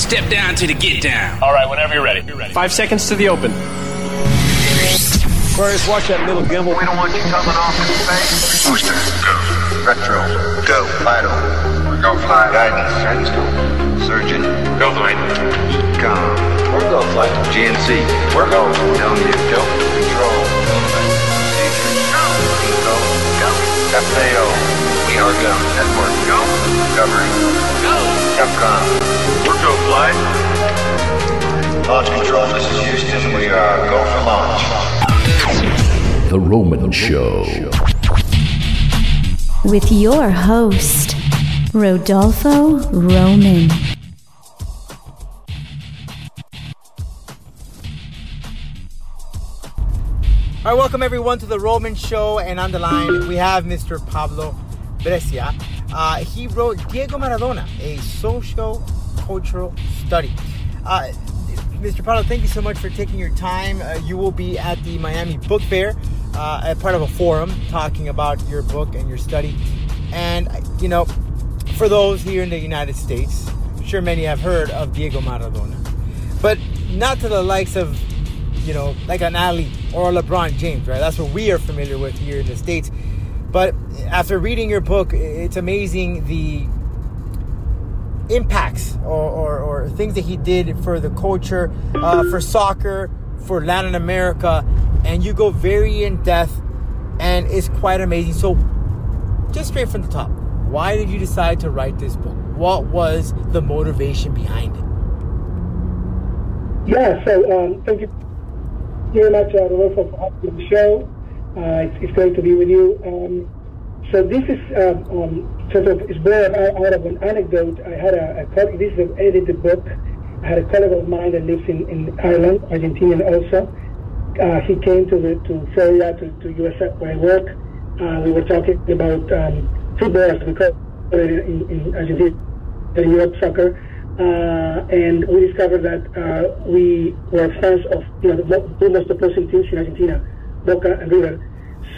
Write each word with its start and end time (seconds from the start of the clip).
Step 0.00 0.28
down 0.30 0.54
to 0.56 0.66
the 0.66 0.74
get 0.74 1.02
down. 1.02 1.40
All 1.42 1.52
right, 1.52 1.68
whenever 1.68 1.94
you're 1.94 2.02
ready. 2.02 2.22
You're 2.26 2.36
ready. 2.36 2.52
Five 2.54 2.72
seconds 2.72 3.06
to 3.08 3.14
the 3.14 3.28
open. 3.28 3.52
Aquarius, 5.52 5.86
watch 5.86 6.08
that 6.08 6.24
little 6.26 6.42
gimbal. 6.42 6.72
We 6.72 6.82
don't 6.88 6.96
want 6.96 7.12
you 7.12 7.20
coming 7.28 7.52
off 7.52 7.76
in 7.76 7.84
space. 8.00 8.64
Booster, 8.64 8.96
go. 9.22 9.36
Retro, 9.84 10.18
go. 10.64 10.88
Vital, 11.04 11.30
Go 12.00 12.16
fly. 12.24 12.48
guidance, 12.48 12.96
guidance, 13.04 13.28
go. 13.28 13.44
Surgeon, 14.08 14.42
Go 14.80 14.88
flight. 14.96 15.20
EECOM, 15.68 16.72
We're 16.72 16.88
go 16.88 17.04
flight. 17.12 17.30
GNC, 17.52 18.00
We're 18.34 18.48
go. 18.48 18.72
TELMU, 18.96 19.30
go. 19.52 19.60
Control, 19.60 20.40
procedure, 21.28 21.92
go. 22.82 22.96
Go. 23.36 23.50
FAO, 24.00 24.48
we 25.06 25.20
are 25.20 25.34
go. 25.44 25.52
Network, 25.76 26.14
go. 26.24 26.40
Discovery, 26.88 27.28
Go. 27.84 27.94
Capcom, 28.40 28.80
We're 29.28 29.39
go 29.62 29.76
flight. 29.88 30.16
launch 31.86 32.06
control, 32.08 32.46
this 32.54 32.64
is 32.64 32.78
Houston. 33.02 33.34
We 33.34 33.46
are 33.48 33.76
go 33.88 33.98
for 34.04 34.20
launch. 34.26 34.62
The 36.30 36.38
Roman 36.40 36.90
Show. 36.92 37.44
with 39.64 39.92
your 39.92 40.30
host, 40.30 41.14
Rodolfo 41.74 42.78
Roman. 42.90 43.70
All 50.62 50.66
right, 50.66 50.74
welcome 50.74 51.02
everyone 51.02 51.38
to 51.38 51.46
the 51.46 51.58
Roman 51.58 51.94
Show, 51.94 52.38
and 52.38 52.60
on 52.60 52.70
the 52.70 52.78
line 52.78 53.26
we 53.28 53.36
have 53.36 53.64
Mr. 53.64 53.98
Pablo 54.10 54.54
Brescia. 55.02 55.54
Uh, 55.92 56.18
he 56.18 56.46
wrote 56.46 56.78
Diego 56.88 57.18
Maradona, 57.18 57.66
a 57.80 57.96
socio-cultural 59.10 59.74
study. 60.06 60.32
Uh, 60.84 61.12
Mr. 61.80 62.04
Pablo, 62.04 62.22
thank 62.22 62.42
you 62.42 62.48
so 62.48 62.60
much 62.60 62.78
for 62.78 62.90
taking 62.90 63.18
your 63.18 63.30
time. 63.30 63.80
Uh, 63.80 63.94
you 64.04 64.16
will 64.16 64.30
be 64.30 64.58
at 64.58 64.82
the 64.84 64.98
Miami 64.98 65.38
Book 65.38 65.62
Fair, 65.62 65.94
uh, 66.34 66.74
part 66.80 66.94
of 66.94 67.02
a 67.02 67.08
forum 67.08 67.52
talking 67.68 68.08
about 68.08 68.40
your 68.48 68.62
book 68.62 68.94
and 68.94 69.08
your 69.08 69.18
study. 69.18 69.56
And 70.12 70.48
you 70.80 70.88
know, 70.88 71.06
for 71.76 71.88
those 71.88 72.20
here 72.22 72.42
in 72.42 72.50
the 72.50 72.58
United 72.58 72.96
States, 72.96 73.48
I'm 73.76 73.84
sure 73.84 74.02
many 74.02 74.24
have 74.24 74.40
heard 74.40 74.70
of 74.70 74.92
Diego 74.92 75.20
Maradona, 75.20 75.76
but 76.42 76.58
not 76.90 77.18
to 77.20 77.28
the 77.28 77.42
likes 77.42 77.76
of 77.76 77.98
you 78.64 78.74
know, 78.74 78.94
like 79.08 79.22
an 79.22 79.34
Ali 79.34 79.72
or 79.94 80.12
LeBron 80.12 80.56
James, 80.58 80.86
right? 80.86 80.98
That's 80.98 81.18
what 81.18 81.32
we 81.32 81.50
are 81.50 81.58
familiar 81.58 81.96
with 81.96 82.18
here 82.18 82.40
in 82.40 82.46
the 82.46 82.56
States. 82.56 82.90
But 83.50 83.74
after 84.10 84.38
reading 84.38 84.68
your 84.68 84.82
book, 84.82 85.12
it's 85.14 85.56
amazing 85.56 86.26
the 86.26 86.66
impacts 88.30 88.96
or, 89.04 89.28
or, 89.30 89.58
or 89.58 89.88
things 89.90 90.14
that 90.14 90.24
he 90.24 90.36
did 90.36 90.78
for 90.82 91.00
the 91.00 91.10
culture, 91.10 91.72
uh, 91.96 92.22
for 92.30 92.40
soccer, 92.40 93.10
for 93.46 93.64
Latin 93.64 93.94
America, 93.94 94.64
and 95.04 95.24
you 95.24 95.32
go 95.32 95.50
very 95.50 96.04
in 96.04 96.22
depth, 96.22 96.60
and 97.18 97.46
it's 97.46 97.68
quite 97.68 98.00
amazing. 98.00 98.34
So, 98.34 98.54
just 99.52 99.70
straight 99.70 99.88
from 99.88 100.02
the 100.02 100.08
top, 100.08 100.30
why 100.68 100.96
did 100.96 101.08
you 101.08 101.18
decide 101.18 101.60
to 101.60 101.70
write 101.70 101.98
this 101.98 102.16
book? 102.16 102.36
What 102.56 102.86
was 102.86 103.34
the 103.52 103.62
motivation 103.62 104.32
behind 104.34 104.76
it? 104.76 104.84
Yeah, 106.86 107.24
so 107.24 107.64
um, 107.64 107.82
thank 107.84 108.00
you 108.00 108.10
very 109.12 109.30
much, 109.30 109.54
uh, 109.54 109.62
Rodolfo, 109.62 110.10
for 110.10 110.18
having 110.18 110.56
the 110.56 110.68
show. 110.68 111.08
Uh, 111.56 111.88
it's, 111.88 111.96
it's 112.04 112.12
great 112.12 112.34
to 112.36 112.42
be 112.42 112.54
with 112.54 112.68
you. 112.68 113.00
Um, 113.04 113.59
so 114.12 114.22
this 114.24 114.42
is 114.48 114.58
um, 114.76 115.04
um, 115.22 115.68
sort 115.72 115.86
of 115.86 116.10
is 116.10 116.18
born 116.18 116.54
out, 116.54 116.92
of 116.92 117.06
an 117.06 117.22
anecdote. 117.22 117.78
I 117.86 117.90
had 117.90 118.14
a, 118.14 118.42
a 118.42 118.76
this 118.76 118.92
is 118.94 118.98
an 118.98 119.16
edited 119.18 119.62
book. 119.62 119.86
I 120.42 120.46
had 120.46 120.58
a 120.58 120.64
colleague 120.64 120.92
of 120.92 121.08
mine 121.08 121.32
that 121.32 121.46
lives 121.46 121.62
in, 121.68 121.88
in 121.88 122.18
Ireland, 122.18 122.60
Argentinian 122.72 123.22
also. 123.22 123.70
Uh, 124.40 124.60
he 124.62 124.74
came 124.76 125.08
to 125.10 125.16
the, 125.16 125.34
to 125.46 125.68
Florida, 125.74 126.18
to, 126.18 126.30
to 126.42 126.52
USA 126.58 126.88
where 126.98 127.12
I 127.12 127.16
work. 127.16 127.56
Uh, 128.00 128.22
we 128.24 128.32
were 128.32 128.42
talking 128.42 128.80
about 128.90 129.30
um, 129.32 129.96
football, 129.98 130.30
it 130.30 130.74
in, 131.12 131.70
in 131.70 131.94
Argentina, 131.94 132.34
in 132.96 133.10
Europe 133.10 133.34
soccer. 133.40 133.78
Uh, 134.18 134.86
and 134.90 135.26
we 135.28 135.46
discovered 135.46 135.82
that 135.82 136.02
uh, 136.18 136.60
we 136.66 137.12
were 137.30 137.48
fans 137.60 137.86
of 137.92 138.02
you 138.22 138.34
know 138.34 138.42
the 138.42 138.90
most 138.90 139.08
opposing 139.08 139.48
teams 139.50 139.66
in 139.70 139.78
Argentina, 139.78 140.26
Boca 140.64 140.98
and 141.00 141.12
River. 141.12 141.46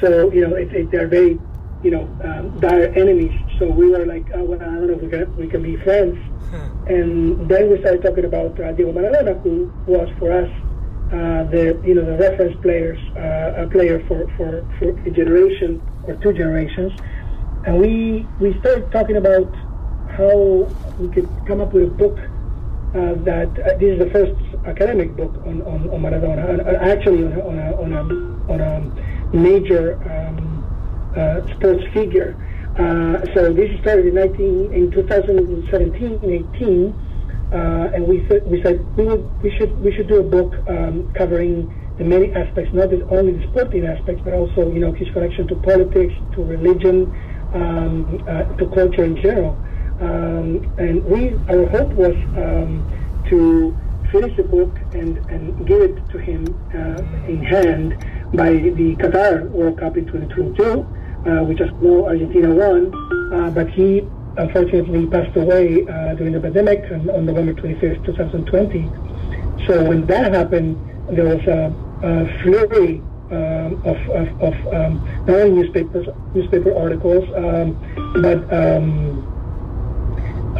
So 0.00 0.30
you 0.32 0.46
know 0.46 0.56
it, 0.56 0.72
it, 0.74 0.90
they're 0.90 1.08
very 1.08 1.38
you 1.82 1.90
know 1.90 2.04
um, 2.24 2.58
dire 2.60 2.92
enemies. 2.96 3.32
So 3.58 3.66
we 3.68 3.88
were 3.90 4.06
like, 4.06 4.26
oh, 4.34 4.44
well, 4.44 4.60
I 4.60 4.64
don't 4.64 4.86
know 4.86 4.94
if 4.94 5.02
we 5.02 5.08
can 5.08 5.36
we 5.36 5.46
can 5.48 5.62
be 5.62 5.76
friends. 5.78 6.18
And 6.86 7.48
then 7.48 7.70
we 7.70 7.78
started 7.80 8.02
talking 8.02 8.24
about 8.24 8.60
uh, 8.60 8.72
Diego 8.72 8.92
Maradona, 8.92 9.40
who 9.42 9.72
was 9.86 10.08
for 10.18 10.32
us 10.32 10.50
uh, 11.12 11.44
the 11.50 11.80
you 11.84 11.94
know 11.94 12.04
the 12.04 12.18
reference 12.18 12.60
players, 12.60 12.98
uh, 13.16 13.64
a 13.64 13.66
player 13.68 14.04
for, 14.06 14.26
for, 14.36 14.66
for 14.78 14.90
a 15.06 15.10
generation 15.10 15.80
or 16.04 16.14
two 16.16 16.32
generations. 16.32 16.92
And 17.64 17.78
we 17.78 18.26
we 18.40 18.58
started 18.60 18.90
talking 18.92 19.16
about 19.16 19.50
how 20.18 20.68
we 20.98 21.08
could 21.08 21.28
come 21.46 21.60
up 21.60 21.72
with 21.72 21.84
a 21.84 21.86
book 21.86 22.18
uh, 22.18 23.14
that 23.24 23.48
uh, 23.58 23.78
this 23.78 23.94
is 23.94 23.98
the 23.98 24.10
first 24.10 24.34
academic 24.66 25.16
book 25.16 25.32
on, 25.46 25.62
on, 25.62 25.88
on 25.88 26.02
Maradona, 26.02 26.50
and, 26.50 26.60
uh, 26.60 26.92
actually 26.92 27.24
on 27.24 27.32
a, 27.32 27.40
on 27.40 27.58
a, 27.58 27.82
on 27.82 27.92
a, 27.92 28.52
on 28.52 28.60
a 28.60 29.36
major 29.36 29.94
um, 30.10 30.51
sports 31.56 31.84
figure. 31.92 32.36
Uh, 32.78 33.20
so 33.34 33.52
this 33.52 33.68
started 33.80 34.06
in 34.06 34.14
19 34.14 34.72
in 34.72 34.90
2017 34.90 36.20
18, 36.56 36.94
uh, 37.52 37.90
and 37.94 38.06
we 38.06 38.20
th- 38.28 38.42
we 38.44 38.62
said 38.62 38.80
we 38.96 39.04
would, 39.04 39.42
we 39.42 39.50
should 39.58 39.78
we 39.84 39.92
should 39.94 40.08
do 40.08 40.20
a 40.20 40.22
book 40.22 40.54
um, 40.68 41.12
covering 41.12 41.68
the 41.98 42.04
many 42.04 42.32
aspects, 42.32 42.72
not 42.72 42.92
only 43.12 43.32
the 43.32 43.46
sporting 43.50 43.84
aspects, 43.84 44.22
but 44.24 44.32
also 44.32 44.72
you 44.72 44.80
know 44.80 44.92
his 44.92 45.08
connection 45.10 45.46
to 45.48 45.56
politics, 45.56 46.14
to 46.34 46.42
religion, 46.42 47.12
um, 47.52 48.24
uh, 48.26 48.44
to 48.56 48.66
culture 48.68 49.04
in 49.04 49.20
general. 49.20 49.56
Um, 50.00 50.72
and 50.78 51.04
we, 51.04 51.34
our 51.48 51.66
hope 51.68 51.92
was 51.92 52.16
um, 52.36 52.82
to 53.28 53.76
finish 54.10 54.36
the 54.36 54.42
book 54.42 54.74
and, 54.92 55.18
and 55.30 55.66
give 55.66 55.80
it 55.80 56.10
to 56.10 56.18
him 56.18 56.44
uh, 56.74 57.30
in 57.30 57.42
hand 57.42 57.92
by 58.34 58.52
the 58.52 58.96
Qatar 58.96 59.48
World 59.50 59.78
Cup 59.78 59.96
in 59.96 60.06
2022, 60.06 60.86
uh, 61.26 61.44
as 61.44 61.58
you 61.58 61.66
know 61.80 62.06
Argentina 62.08 62.54
won, 62.54 62.92
uh, 63.32 63.50
but 63.50 63.68
he 63.70 64.06
unfortunately 64.36 65.06
passed 65.06 65.36
away 65.36 65.86
uh, 65.86 66.14
during 66.14 66.32
the 66.32 66.40
pandemic 66.40 66.84
on, 66.90 67.08
on 67.10 67.26
November 67.26 67.54
25th, 67.54 68.04
2020. 68.06 68.88
So 69.66 69.84
when 69.84 70.06
that 70.06 70.32
happened, 70.32 70.80
there 71.10 71.24
was 71.24 71.44
a, 71.46 71.74
a 72.02 72.42
flurry 72.42 73.02
um, 73.30 73.80
of, 73.84 73.96
of, 74.10 74.42
of 74.42 74.74
um, 74.74 75.24
not 75.26 75.36
only 75.40 75.62
newspapers, 75.62 76.06
newspaper 76.34 76.76
articles, 76.76 77.24
um, 77.36 77.76
but 78.20 78.52
um, 78.52 79.22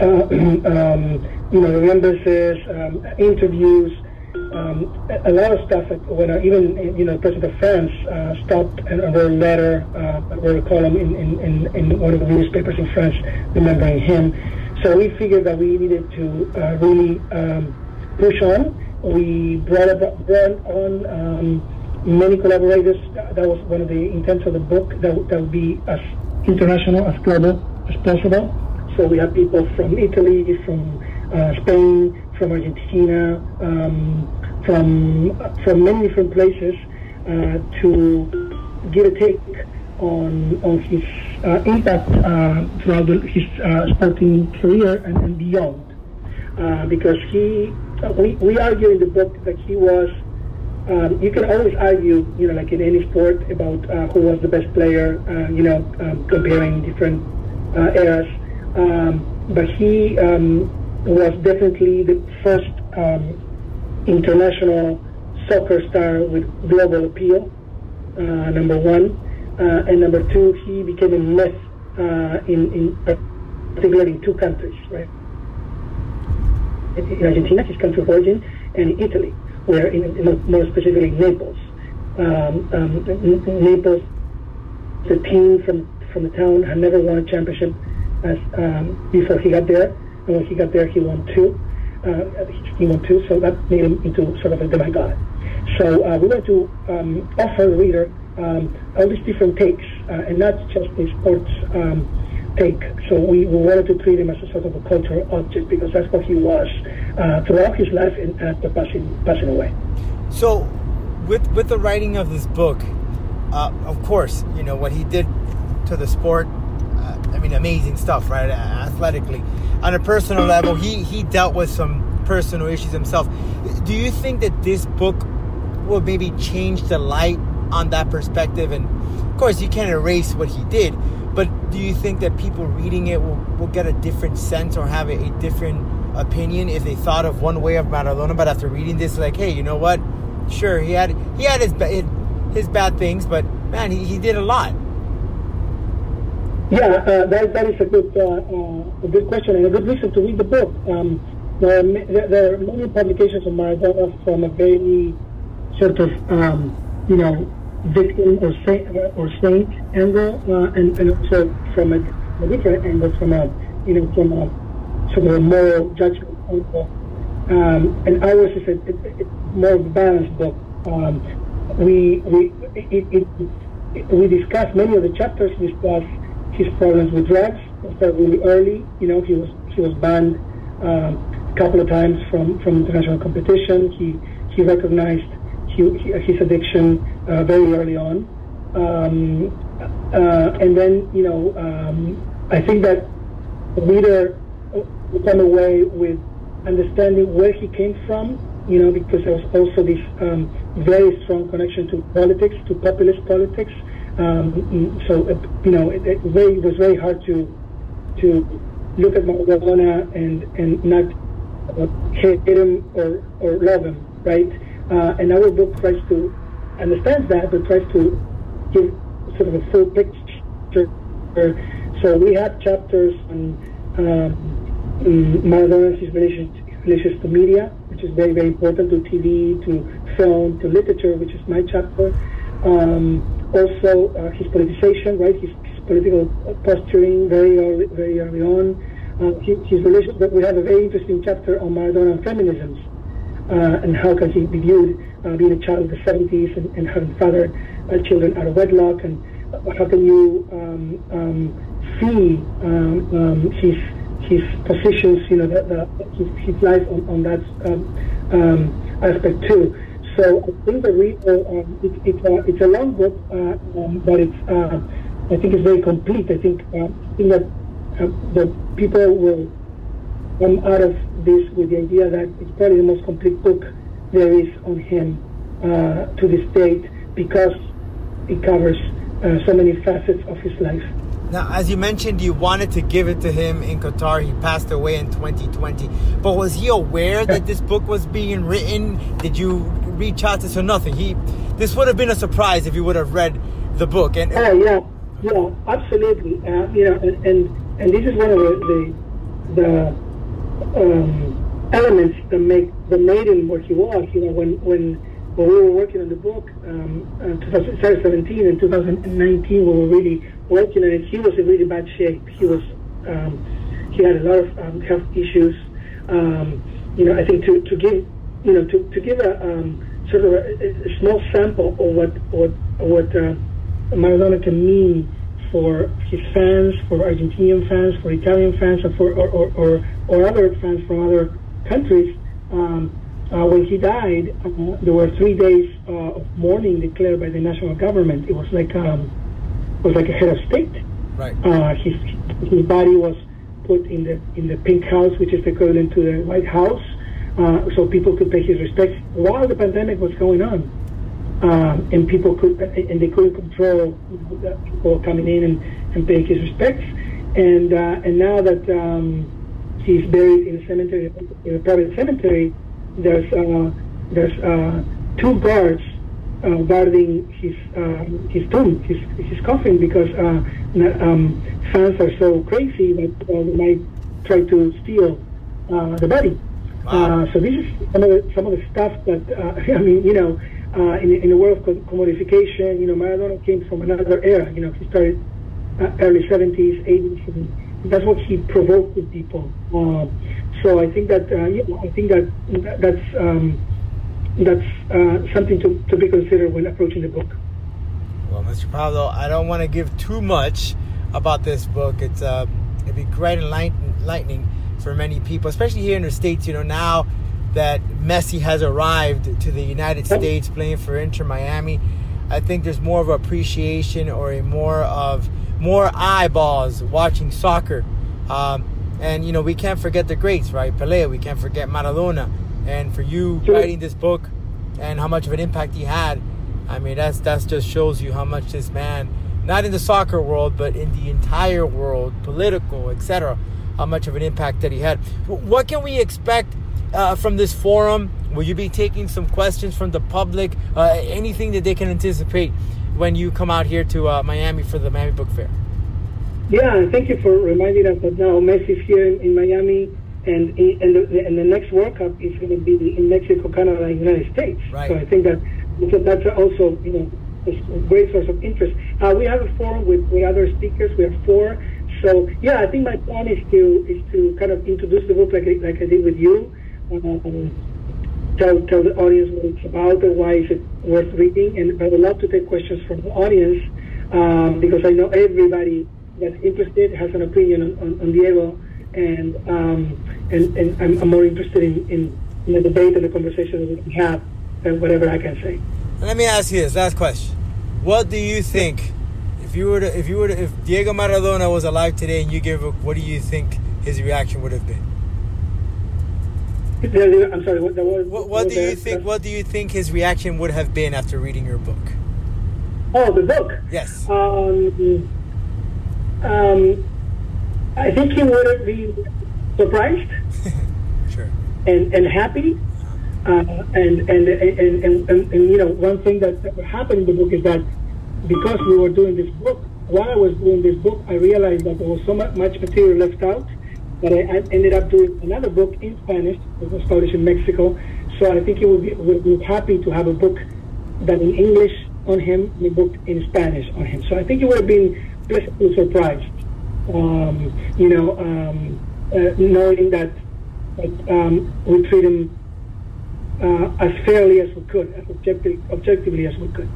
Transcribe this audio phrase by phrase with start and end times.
[0.00, 0.04] uh,
[0.70, 3.92] um, you know, remembrances, um, interviews,
[4.34, 5.88] um, a, lot of stuff.
[6.06, 10.64] When even you know, President of France uh, stopped and wrote a letter, uh, wrote
[10.64, 13.14] a column in, in, in, one of the newspapers in France,
[13.54, 14.34] remembering him.
[14.82, 17.74] So we figured that we needed to uh, really um,
[18.18, 18.78] push on.
[19.02, 22.96] We brought, about, brought on um, many collaborators.
[23.14, 24.90] That was one of the intents of the book.
[25.00, 26.00] That, that would be as
[26.46, 28.52] international, as global as possible.
[28.96, 34.26] So we have people from Italy, from uh, Spain, from Argentina, um,
[34.66, 36.74] from from many different places
[37.30, 38.26] uh, to
[38.90, 39.38] give a take
[40.00, 41.04] on on his
[41.44, 45.86] uh, impact uh, throughout the, his uh, sporting career and, and beyond.
[46.58, 47.70] Uh, because he,
[48.18, 50.10] we, we argue in the book that he was.
[50.88, 54.48] Um, you can always argue, you know, like in any sport, about who was the
[54.48, 55.22] best player.
[55.52, 57.22] you know, um, comparing different
[57.96, 58.26] eras.
[58.74, 59.24] Um,
[59.54, 65.00] but he um, was definitely the first um, international
[65.48, 67.50] soccer star with global appeal,
[68.16, 69.18] uh, number one.
[69.58, 71.54] Uh, and number two, he became a myth
[71.98, 72.96] uh, in, in
[73.74, 75.08] particularly in two countries, right?
[76.96, 78.44] in Argentina, his country of origin,
[78.74, 79.30] and in Italy,
[79.66, 81.56] where in, in more specifically Naples.
[82.18, 83.04] Um, um,
[83.64, 84.02] Naples,
[85.08, 87.74] the team from from the town had never won a championship
[88.22, 89.96] as um, before he got there,
[90.26, 91.58] and when he got there, he won two.
[92.04, 92.44] Uh,
[92.78, 95.16] he won two, so that made him into sort of a demigod.
[95.78, 100.26] So uh, we want to um, offer the reader um, all these different takes, uh,
[100.28, 102.06] and not just a sports um,
[102.56, 102.80] take.
[103.08, 105.92] So we, we wanted to treat him as a sort of a cultural object because
[105.92, 106.68] that's what he was
[107.18, 109.72] uh, throughout his life and after passing passing away.
[110.30, 110.60] So,
[111.26, 112.80] with with the writing of this book,
[113.52, 115.26] uh, of course, you know what he did
[115.86, 116.48] to the sport.
[117.32, 118.50] I mean, amazing stuff, right?
[118.50, 119.42] Athletically,
[119.82, 123.28] on a personal level, he he dealt with some personal issues himself.
[123.84, 125.16] Do you think that this book
[125.86, 127.38] will maybe change the light
[127.70, 128.72] on that perspective?
[128.72, 128.86] And
[129.30, 130.94] of course, you can't erase what he did,
[131.34, 134.86] but do you think that people reading it will, will get a different sense or
[134.86, 138.68] have a, a different opinion if they thought of one way of Maradona, but after
[138.68, 140.00] reading this, like, hey, you know what?
[140.50, 141.72] Sure, he had he had his
[142.52, 144.74] his bad things, but man, he, he did a lot.
[146.72, 149.86] Yeah, uh, that, that is a good uh, uh, a good question and a good
[149.86, 150.72] reason to read the book.
[150.88, 151.20] Um,
[151.60, 155.12] there, are, there, are, many publications of Maradona from a very
[155.78, 156.72] sort of um,
[157.10, 157.44] you know
[157.92, 158.88] victim or saint
[159.18, 162.00] or saint angle, uh, and, and also from a,
[162.42, 163.44] a, different angle, from a
[163.86, 166.88] you know from a sort of a moral judgment angle.
[167.50, 170.56] Um, and ours is a, it, it, more balanced book.
[170.86, 171.20] Um,
[171.76, 173.28] we we it,
[174.08, 176.02] we discuss many of the chapters discuss
[176.52, 177.58] his problems with drugs.
[177.96, 178.86] Started really early.
[179.00, 180.36] You know, he was he was banned
[180.82, 181.18] um,
[181.52, 183.90] a couple of times from from international competition.
[183.92, 184.18] He
[184.54, 185.28] he recognized
[185.68, 185.82] he,
[186.28, 188.28] his addiction uh, very early on,
[188.74, 189.50] um,
[190.14, 191.98] uh, and then you know um,
[192.50, 193.06] I think that
[193.74, 194.38] the reader
[194.72, 196.20] will come away with
[196.66, 198.38] understanding where he came from.
[198.68, 200.46] You know, because there was also this um,
[200.86, 203.72] very strong connection to politics, to populist politics.
[204.18, 207.48] Um, so uh, you know, it, it, very, it was very hard to
[208.20, 208.60] to
[208.98, 211.04] look at Maradona and and not
[211.80, 211.86] uh,
[212.20, 214.48] hate him or or love him, right?
[214.90, 216.28] Uh, and our book tries to
[216.78, 218.20] understand that, but tries to
[218.72, 218.92] give
[219.36, 220.86] sort of a full picture.
[222.02, 223.56] So we have chapters on
[223.96, 224.34] um,
[225.44, 229.72] Maradona's relations relations to media, which is very very important to TV, to
[230.16, 232.12] film, to literature, which is my chapter.
[232.64, 233.22] Um,
[233.54, 235.34] also uh, his politicization, right?
[235.34, 236.26] His, his, political
[236.62, 238.78] posturing very early, very early on.
[239.20, 242.78] Uh, his, his relation, but we have a very interesting chapter on Maradona and feminisms
[243.50, 246.66] uh, and how can he be viewed uh, being a child of the 70s and,
[246.76, 247.52] and having fathered
[247.90, 249.22] uh, children out of wedlock and
[249.76, 253.76] how can you um, um, see um, um his
[254.28, 257.82] his positions, you know, the, the, his, his life on, on that um,
[258.32, 259.74] um, aspect too.
[260.16, 264.02] So I think the reader, um, it, it's, a, it's a long book, uh, um,
[264.04, 264.80] but it's, uh,
[265.30, 266.30] I think it's very complete.
[266.30, 267.44] I think, uh, I think that
[267.98, 269.50] uh, the people will
[270.38, 273.64] come out of this with the idea that it's probably the most complete book
[274.12, 275.22] there is on him
[275.62, 277.54] uh, to this date because
[278.28, 278.76] it covers
[279.22, 280.82] uh, so many facets of his life.
[281.30, 284.22] Now, as you mentioned, you wanted to give it to him in Qatar.
[284.22, 285.88] He passed away in 2020.
[286.20, 289.16] But was he aware that this book was being written?
[289.16, 289.60] Did you
[290.24, 290.96] out to nothing?
[290.96, 291.14] He
[291.56, 293.40] this would have been a surprise if you would have read
[293.78, 294.16] the book.
[294.16, 294.80] And oh yeah,
[295.22, 296.38] yeah, absolutely.
[296.38, 298.94] Uh, you know, and, and, and this is one of the
[299.54, 299.88] the, the
[300.80, 304.08] um, elements that make the maiden what he was.
[304.12, 304.94] You know, when when
[305.36, 310.32] when we were working on the book, um, uh, 2017 and 2019, we were really
[310.48, 311.04] working on it.
[311.06, 312.26] He was in really bad shape.
[312.28, 312.62] He was
[313.06, 315.54] um, he had a lot of um, health issues.
[316.08, 316.62] Um,
[316.96, 318.06] you know, I think to, to give
[318.44, 322.12] you know to, to give a um, sort of a, a, small sample of what
[322.30, 323.34] what what uh,
[323.96, 325.08] Maradona can mean
[325.50, 330.28] for his fans, for Argentinian fans, for Italian fans, or for or, or, or, or
[330.28, 331.36] other fans from other
[331.68, 332.16] countries.
[332.52, 332.98] Um,
[333.32, 337.40] uh, when he died, uh, there were three days uh, of mourning declared by the
[337.40, 338.28] national government.
[338.28, 339.10] It was like um,
[339.82, 340.70] was like a head of state.
[341.16, 341.34] Right.
[341.44, 341.94] Uh, his
[342.50, 343.16] his body was
[343.64, 346.82] put in the in the pink house, which is equivalent to the White House,
[347.38, 350.68] uh, so people could pay his respects while the pandemic was going on,
[351.42, 353.92] um, and people could and they couldn't control
[354.64, 355.62] people coming in and,
[355.94, 356.84] and paying his respects.
[357.34, 361.12] And uh, and now that um, he's buried in a cemetery,
[361.44, 362.54] in a private cemetery,
[362.98, 363.70] there's uh,
[364.10, 364.84] there's uh,
[365.16, 365.82] two guards
[366.44, 372.42] uh, guarding his uh, his tomb, his his coffin, because uh, um, fans are so
[372.42, 373.80] crazy that uh, they might
[374.24, 375.18] try to steal
[375.72, 376.38] uh, the body.
[376.86, 380.02] Uh, so this is some of the, some of the stuff that uh, I mean,
[380.04, 380.40] you know,
[380.76, 384.50] uh, in, in the world of commodification, you know, Maradona came from another era.
[384.52, 385.22] You know, he started
[385.80, 389.52] uh, early 70s, 80s, and that's what he provoked with people.
[389.68, 390.06] Uh,
[390.62, 393.60] so I think that uh, yeah, I think that that's um,
[394.38, 397.36] that's uh, something to, to be considered when approaching the book.
[398.30, 398.70] Well, Mr.
[398.70, 400.74] Pablo, I don't want to give too much
[401.12, 402.00] about this book.
[402.00, 402.46] It's uh,
[402.84, 404.48] it'd be quite enlightening
[404.82, 406.46] for many people, especially here in the states.
[406.46, 407.06] You know, now
[407.54, 411.80] that Messi has arrived to the United States playing for Inter Miami,
[412.30, 415.28] I think there's more of appreciation or a more of
[415.60, 417.84] more eyeballs watching soccer.
[418.28, 418.68] Um,
[419.00, 420.74] and you know, we can't forget the greats, right?
[420.76, 422.30] Pelé, we can't forget Maradona.
[422.66, 424.30] And for you writing this book
[424.80, 426.22] and how much of an impact he had,
[426.68, 429.08] I mean, that's that's just shows you how much this man,
[429.44, 433.36] not in the soccer world, but in the entire world, political, etc.,
[433.76, 434.98] how much of an impact that he had.
[435.26, 436.54] What can we expect
[436.92, 438.10] uh, from this forum?
[438.34, 440.52] Will you be taking some questions from the public?
[440.76, 442.50] Uh, anything that they can anticipate
[442.96, 445.50] when you come out here to uh, Miami for the Miami Book Fair?
[446.50, 449.84] Yeah, thank you for reminding us that now Messi is here in, in Miami,
[450.26, 453.84] and and the, and the next World Cup is going to be in Mexico, Canada,
[453.84, 454.60] and United States.
[454.70, 454.88] Right.
[454.90, 455.40] So I think that
[456.04, 457.10] that's also you know
[457.46, 458.76] a great source of interest.
[459.00, 460.96] Uh, we have a forum with, with other speakers.
[460.96, 461.62] We have four.
[462.02, 465.32] So yeah, I think my plan is to is to kind of introduce the book
[465.32, 466.52] like I, like I did with you.
[466.90, 467.50] Um,
[468.38, 471.58] tell tell the audience what it's about and why is it worth reading.
[471.58, 473.62] And I would love to take questions from the audience
[474.12, 475.86] um, because I know everybody
[476.18, 478.58] that's interested has an opinion on, on, on Diego,
[478.94, 483.08] and um, and, and I'm, I'm, more interested in, in, in, the debate and the
[483.08, 484.22] conversation that we have
[484.62, 485.60] than whatever I can say.
[486.00, 487.36] Let me ask you this last question:
[487.84, 488.92] What do you think
[489.52, 492.32] if you were to if you were to, if Diego Maradona was alive today and
[492.32, 494.82] you gave a what do you think his reaction would have been?
[496.82, 497.60] I'm sorry.
[497.60, 499.04] What, what, what, what do you think?
[499.04, 501.76] What do you think his reaction would have been after reading your book?
[502.94, 503.52] Oh, the book.
[503.70, 504.08] Yes.
[504.08, 505.06] Um,
[506.22, 506.88] um,
[507.76, 508.94] I think he would be
[509.58, 510.10] surprised.
[511.10, 511.30] sure.
[511.66, 512.58] And and happy.
[513.26, 513.44] Uh,
[513.74, 517.22] and, and, and, and, and, and, you know, one thing that, that happened in the
[517.22, 517.60] book is that
[518.26, 521.78] because we were doing this book, while I was doing this book, I realized that
[521.78, 523.46] there was so much material left out
[524.02, 524.18] that I,
[524.54, 527.78] ended up doing another book in Spanish that was published in Mexico.
[528.18, 530.38] So I think he would be, would be happy to have a book
[531.02, 531.72] that in English
[532.06, 534.02] on him and a book in Spanish on him.
[534.08, 536.32] So I think he would have been pleasantly surprised,
[536.92, 538.78] um, you know, um,
[539.12, 540.10] uh, knowing that,
[541.08, 542.38] um, we treat him
[543.42, 546.68] uh, as fairly as we could, as objective, objectively as we could.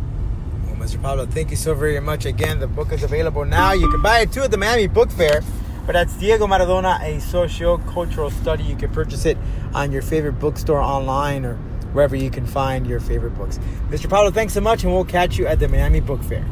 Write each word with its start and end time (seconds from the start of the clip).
Mr. 0.78 1.00
Pablo, 1.00 1.24
thank 1.26 1.50
you 1.50 1.56
so 1.56 1.74
very 1.74 1.98
much 2.00 2.26
again. 2.26 2.60
The 2.60 2.66
book 2.66 2.92
is 2.92 3.02
available 3.02 3.44
now. 3.44 3.72
You 3.72 3.90
can 3.90 4.02
buy 4.02 4.20
it 4.20 4.30
too 4.30 4.42
at 4.42 4.50
the 4.50 4.58
Miami 4.58 4.86
Book 4.86 5.10
Fair. 5.10 5.42
But 5.86 5.92
that's 5.92 6.14
Diego 6.14 6.46
Maradona, 6.46 7.00
a 7.02 7.20
socio-cultural 7.20 8.30
study. 8.30 8.64
You 8.64 8.76
can 8.76 8.92
purchase 8.92 9.24
it 9.24 9.38
on 9.72 9.90
your 9.90 10.02
favorite 10.02 10.32
bookstore 10.32 10.80
online 10.80 11.44
or 11.44 11.54
wherever 11.92 12.14
you 12.14 12.30
can 12.30 12.44
find 12.44 12.86
your 12.86 13.00
favorite 13.00 13.36
books. 13.36 13.58
Mr. 13.88 14.10
Pablo, 14.10 14.30
thanks 14.30 14.52
so 14.52 14.60
much, 14.60 14.84
and 14.84 14.92
we'll 14.92 15.04
catch 15.04 15.38
you 15.38 15.46
at 15.46 15.60
the 15.60 15.68
Miami 15.68 16.00
Book 16.00 16.22
Fair. 16.22 16.44